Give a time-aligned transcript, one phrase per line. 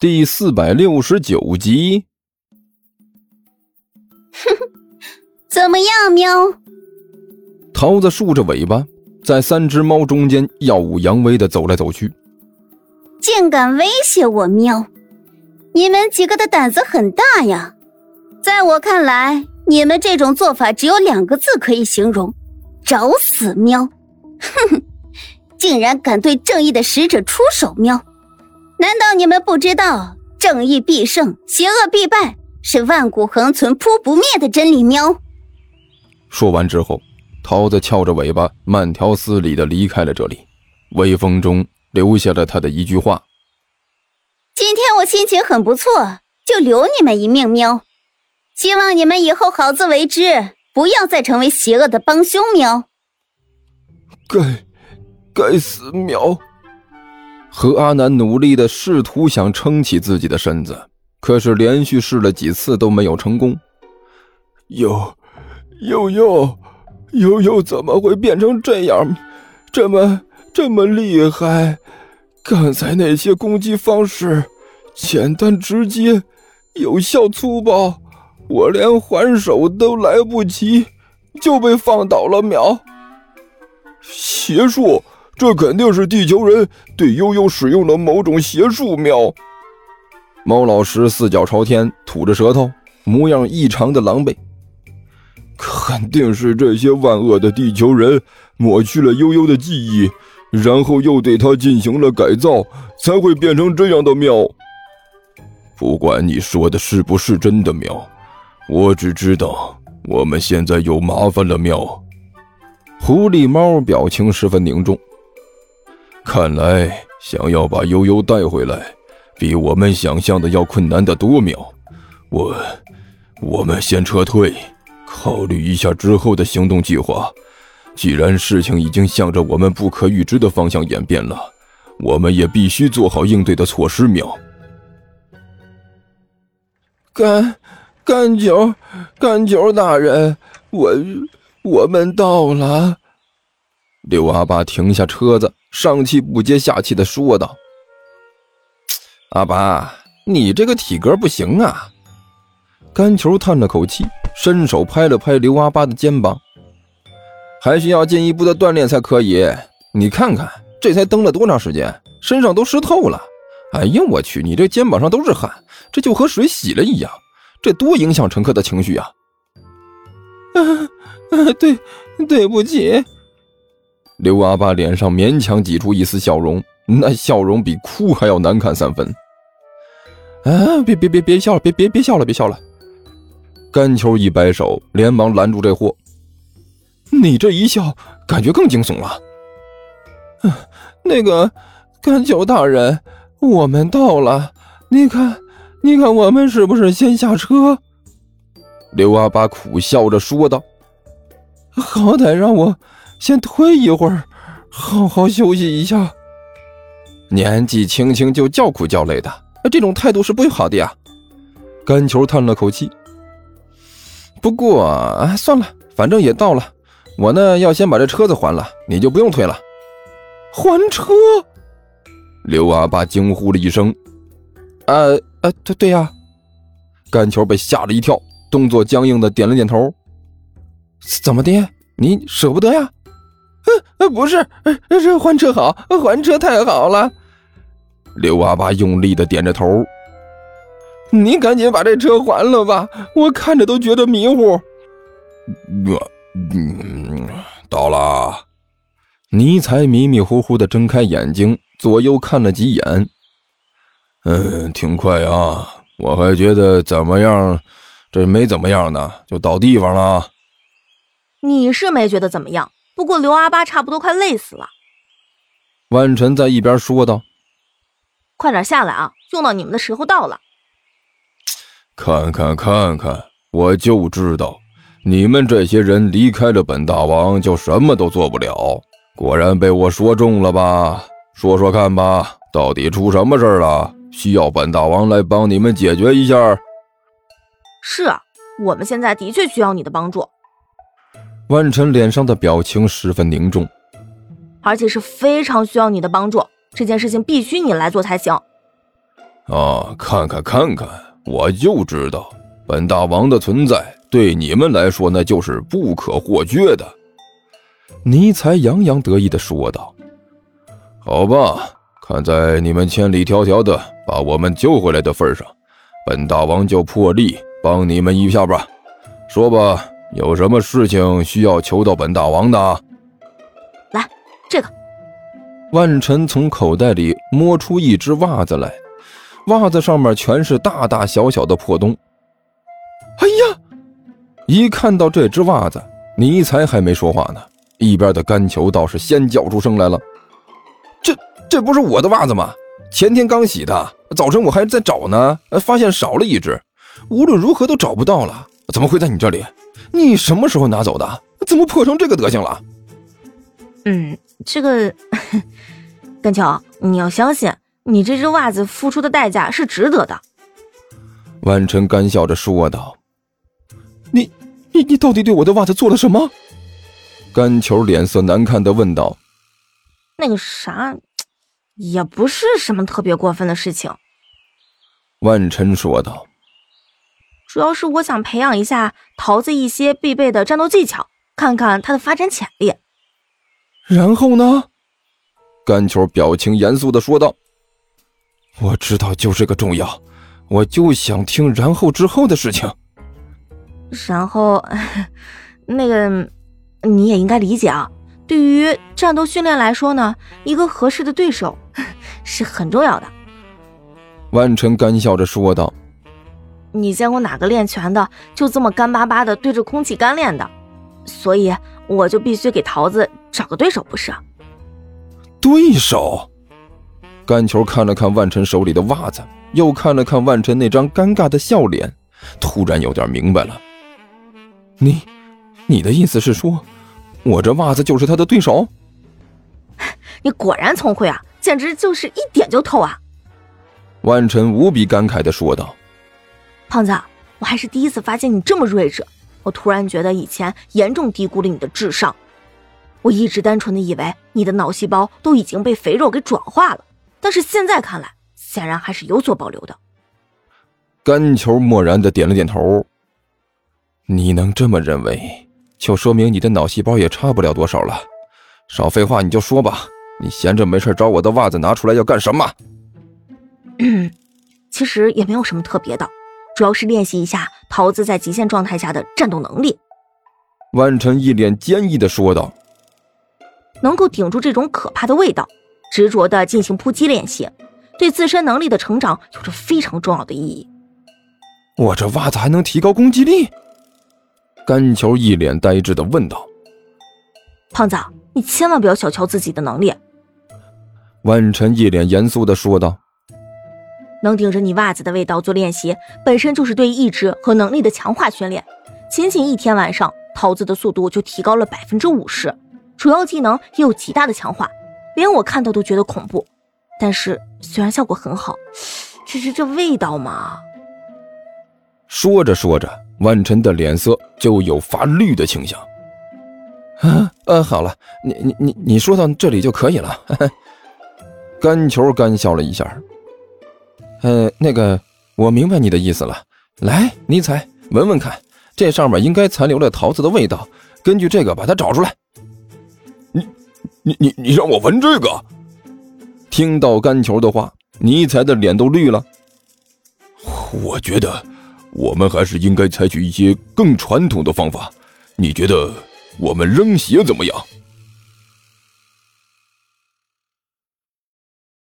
[0.00, 2.04] 第四百六十九集。
[4.32, 4.68] 哼哼，
[5.48, 6.52] 怎么样，喵？
[7.72, 8.84] 桃子竖着尾巴，
[9.24, 12.12] 在三只猫中间耀武扬威的走来走去。
[13.20, 14.84] 竟敢威胁我，喵！
[15.72, 17.72] 你们几个的胆子很大呀！
[18.42, 22.34] 在我看来，你们这种做法只有两个字可以形容：
[22.84, 23.54] 找死！
[23.54, 23.88] 喵！
[24.40, 24.82] 哼哼，
[25.56, 28.04] 竟然敢对正义的使者出手，喵！
[28.78, 34.82] 难道你们不知道正义必胜，邪恶必败是万古恒存、扑不灭的真理？
[34.82, 35.16] 喵！
[36.28, 37.00] 说完之后，
[37.42, 40.40] 桃子翘着尾巴，慢条斯理的离开了这里，
[40.96, 43.22] 微风中留下了他的一句话
[44.54, 47.82] ：“今天我心情很不错，就留你们一命。”喵！
[48.56, 52.42] 希望你们以后好自为之，不要再成为邪恶的帮凶。
[52.52, 52.84] 喵！
[54.28, 54.64] 该，
[55.34, 55.90] 该死！
[55.92, 56.38] 喵！
[57.56, 60.76] 何阿南努力的试图想撑起自己的身子，
[61.20, 63.56] 可是连续试了几次都没有成功。
[64.66, 65.14] 悠
[65.82, 66.58] 悠悠
[67.12, 69.16] 悠悠怎么会变成这样？
[69.70, 70.20] 这么
[70.52, 71.78] 这么厉害？
[72.42, 74.44] 刚才那些攻击方式
[74.92, 76.24] 简单直接，
[76.74, 78.00] 有效粗暴，
[78.48, 80.86] 我连还手都来不及，
[81.40, 82.42] 就被放倒了。
[82.42, 82.80] 秒！
[84.02, 85.04] 邪术。
[85.36, 88.96] 这肯定是地球人对悠悠使用了某种邪术。
[88.96, 89.32] 喵！
[90.44, 92.70] 猫老师四脚朝天，吐着舌头，
[93.04, 94.36] 模样异常的狼狈。
[95.56, 98.20] 肯定是这些万恶的地球人
[98.56, 100.10] 抹去了悠悠的记忆，
[100.50, 102.62] 然后又对他进行了改造，
[102.98, 104.14] 才会变成这样的。
[104.14, 104.34] 喵！
[105.78, 108.06] 不管你说的是不是真的，喵，
[108.68, 111.56] 我只知道我们现在有麻烦了。
[111.56, 112.02] 喵！
[113.00, 114.98] 狐狸猫表情十分凝重。
[116.24, 118.82] 看来想要把悠悠带回来，
[119.38, 121.40] 比我们想象的要困难的多。
[121.40, 121.72] 秒，
[122.30, 122.56] 我，
[123.40, 124.54] 我们先撤退，
[125.06, 127.30] 考虑一下之后的行动计划。
[127.94, 131.38] 既然事情已经向着我们不可预知的方向演变了，
[132.00, 134.08] 我们也必须做好应对的措施。
[134.08, 134.36] 秒，
[137.12, 137.54] 干，
[138.02, 138.74] 干九，
[139.18, 140.36] 干九大人，
[140.70, 140.92] 我，
[141.62, 142.96] 我们到了。
[144.08, 145.52] 刘阿八停下车子。
[145.70, 147.54] 上气不接下气的说道
[149.34, 149.92] ：“阿爸，
[150.24, 151.88] 你这个体格不行啊！”
[152.94, 154.06] 甘球叹了口气，
[154.36, 156.38] 伸手拍了拍刘阿八的肩膀
[157.60, 159.44] ：“还需要进一步的锻炼才可以。
[159.92, 160.48] 你看看，
[160.80, 163.20] 这才蹬了多长时间，身上都湿透了。
[163.72, 165.50] 哎呀，我去，你这肩膀上都是汗，
[165.90, 167.10] 这就和水洗了一样，
[167.60, 169.10] 这多影响乘客的情绪啊
[170.54, 171.76] ！”“啊， 对，
[172.28, 173.04] 对不起。”
[174.24, 179.06] 刘阿八脸上勉强挤出一丝笑容，那笑容比哭还要难看三分。
[180.44, 180.82] 啊！
[180.86, 182.58] 别别别别笑了，别别别笑了，别笑了！
[183.70, 185.94] 甘球一摆手，连忙拦住这货。
[187.10, 187.94] 你这一笑，
[188.26, 189.20] 感觉更惊悚了。
[191.04, 191.50] 那个
[192.00, 192.98] 甘球大人，
[193.40, 194.52] 我们到了，
[194.88, 195.36] 你看，
[195.82, 197.76] 你看，我们是不是先下车？
[198.92, 200.62] 刘阿八苦笑着说道
[201.68, 202.74] ：“好歹让我……”
[203.18, 204.24] 先推一会儿，
[204.68, 206.12] 好好休息一下。
[207.30, 209.32] 年纪轻轻就叫苦叫累的，
[209.70, 210.92] 这种态度是不好的呀。
[211.84, 212.90] 甘球叹了口气。
[214.40, 215.66] 不过，算了，
[215.96, 216.62] 反正也到了，
[217.16, 219.58] 我呢要先把这车子还了，你就不用推了。
[220.52, 221.12] 还车？
[222.44, 223.94] 刘阿爸惊呼了一声。
[224.86, 226.10] 呃呃，对对呀。
[227.10, 228.20] 甘球被吓了一跳，
[228.50, 229.92] 动作僵硬的点了点头。
[231.22, 231.66] 怎么的？
[231.96, 232.90] 你舍不得呀？
[233.98, 234.46] 呃，不是，
[234.88, 237.10] 这还车好，还车太好了。
[238.16, 239.84] 刘阿爸用力的点着头。
[241.10, 244.60] 你赶紧把这车还了吧，我看着都觉得迷糊。
[246.34, 247.28] 嗯，
[247.68, 248.46] 到了。
[249.30, 253.08] 尼才迷迷糊糊的睁开眼睛，左右看了几眼。
[254.24, 255.68] 嗯，挺快啊，
[255.98, 257.58] 我还觉得怎么样，
[258.10, 260.28] 这没怎么样呢，就到地方了。
[261.40, 262.70] 你是没觉得怎么样？
[262.94, 264.68] 不过刘阿八差不多快累死了，
[265.88, 267.22] 万晨在一边说道
[268.38, 270.40] ：“快点下来啊，用到你们的时候到了。”
[271.96, 274.56] 看看看看，我就知道
[275.04, 278.80] 你们这些人离开了本大王就什么都做不了，
[279.16, 281.04] 果然被我说中了吧？
[281.34, 283.92] 说说看吧，到底出什么事了？
[284.12, 286.36] 需要本大王来帮你们解决一下？
[287.82, 288.22] 是啊，
[288.64, 290.28] 我们现在的确需要你的帮助。
[291.48, 293.68] 万晨脸上的表情十分凝重，
[294.62, 296.42] 而且是非常需要你的帮助。
[296.72, 298.34] 这件事情必须你来做才行。
[299.46, 300.88] 啊，看看看看，
[301.26, 302.30] 我就知道
[302.66, 306.84] 本大王的存在对你们来说那就是不可或缺的。
[308.02, 309.94] 尼才洋洋得意地说道
[310.98, 311.70] ：“好吧，
[312.02, 315.46] 看在你们千里迢迢的把我们救回来的份上，
[316.06, 318.66] 本大王就破例帮你们一下吧。
[319.28, 322.80] 说吧，有什么事情需要求到本大王的？
[323.92, 324.08] 来，
[324.48, 324.68] 这个。”
[325.72, 328.72] 万晨从口袋里摸出一只袜子来。
[329.48, 331.94] 袜子上面全是大大小小的破洞。
[333.18, 333.58] 哎呀！
[334.46, 335.82] 一看到这只袜子，
[336.16, 337.42] 尼才还没说话呢，
[337.78, 340.00] 一边的甘球倒是先叫出声来了
[341.02, 341.14] ：“这
[341.50, 342.54] 这不是我的袜子吗？
[342.90, 346.58] 前天刚洗的，早晨我还在找呢，发现少了一只，
[347.10, 349.44] 无论如何都找不到了，怎么会在你这里？
[349.92, 351.22] 你什么时候拿走的？
[351.46, 352.62] 怎么破成这个德行了？”
[353.84, 354.16] 嗯，
[354.46, 354.94] 这个
[356.22, 357.52] 甘球，你要相信。
[357.86, 360.18] 你这只袜子付出的代价是值得的，
[361.42, 362.96] 万晨干笑着说道
[364.10, 364.32] ：“你、
[364.72, 366.30] 你、你到底对我的袜子做了什么？”
[367.34, 369.18] 甘球脸色难看的问道
[370.16, 370.96] ：“那个啥，
[371.74, 373.92] 也不是什么特别过分的事情。”
[375.20, 376.26] 万晨说道
[377.54, 381.06] ：“主要是我想培养一下桃子一些必备的战斗技巧，
[381.36, 382.74] 看看他的发展潜力。”
[383.86, 384.64] 然后呢？
[385.64, 387.32] 甘球表情严肃的说道。
[388.58, 390.02] 我知道就这个重要，
[390.48, 392.68] 我就想听然后之后的事情。
[394.08, 394.60] 然后，
[395.64, 396.28] 那个
[396.82, 397.88] 你也应该理解啊，
[398.26, 401.56] 对于战斗训练来说呢，一个合适的对手
[402.24, 403.06] 是很重要的。
[404.32, 405.72] 万晨干笑着说道
[406.76, 410.50] ：“你见过哪个练拳的就这么干巴巴的对着空气干练的？
[411.06, 411.54] 所以
[411.86, 414.12] 我就必须给桃子找个对手，不是？
[415.40, 416.28] 对手。”
[417.24, 419.22] 甘球看了看万晨手里的袜子，
[419.52, 421.90] 又看了看万晨那张尴尬的笑脸，
[422.40, 423.58] 突然有点明白了。
[424.78, 425.00] 你，
[425.66, 426.60] 你的意思是说，
[427.22, 428.66] 我这袜子就是他的对手？
[430.22, 432.98] 你果然聪慧啊，简直就是一点就透啊！
[434.00, 435.74] 万晨无比感慨的说道
[436.68, 436.92] ：“胖子，
[437.38, 439.04] 我还是第一次发现你这么睿智。
[439.42, 442.14] 我突然觉得以前严重低估了你的智商。
[443.02, 446.84] 我一直单纯的以为你的脑细胞都已经被肥肉给转化了。”
[447.20, 449.76] 但是现在看来，显然还是有所保留的。
[451.02, 452.84] 甘球默然的点了点头。
[454.06, 457.98] 你能这么认为，就说明你的脑细胞也差不了多少了。
[458.68, 459.86] 少废话，你就说吧。
[460.20, 462.50] 你闲着没事找我的袜子拿出来要干什么？
[464.70, 466.08] 其实也没有什么特别的，
[466.56, 469.78] 主要是练习一下桃子在极限状态下的战斗能力。
[470.74, 472.52] 万晨一脸坚毅的说道
[473.82, 475.46] ：“能够顶住这种可怕的味道。”
[475.92, 477.48] 执着的进行扑击练习，
[478.00, 480.68] 对自身能力的成长有着非常重要的意义。
[481.76, 483.48] 我这袜子还能提高攻击力？
[484.66, 486.44] 甘球一脸呆滞的问道。
[487.70, 487.96] 胖子，
[488.32, 489.94] 你千万不要小瞧自己的能力。
[491.22, 492.98] 万晨一脸严肃的说道。
[494.24, 495.94] 能顶着你袜子的味道做练习，
[496.24, 498.64] 本身就是对意志和能力的强化训练。
[499.10, 502.52] 仅仅一天晚上，桃子的速度就提高了百分之五十，
[502.96, 504.66] 主要技能也有极大的强化。
[505.14, 506.44] 连我看到都觉得恐怖，
[506.98, 508.56] 但是虽然效果很好，
[509.28, 510.58] 只是这味道嘛。
[512.08, 515.78] 说着说着，万晨的脸色就有发绿的倾向。
[517.02, 517.94] 啊，呃，好了，
[518.24, 520.18] 你你你你说到这里就可以了。
[521.60, 522.96] 干球干笑了一下。
[524.24, 524.98] 呃，那个，
[525.36, 526.42] 我明白你的意思了。
[526.80, 528.34] 来，尼采，闻闻看，
[528.74, 530.66] 这上面应该残留了桃子的味道，
[531.02, 532.14] 根据这个把它找出来。
[533.32, 533.46] 你
[534.02, 535.28] 你你你让我闻这个？
[536.48, 539.22] 听到甘球的话，尼采的脸都绿了。
[540.82, 541.44] 我觉得
[541.92, 544.90] 我们还是应该采取一些更传统的方法。
[545.36, 545.92] 你觉得
[546.38, 547.54] 我们扔鞋怎么样？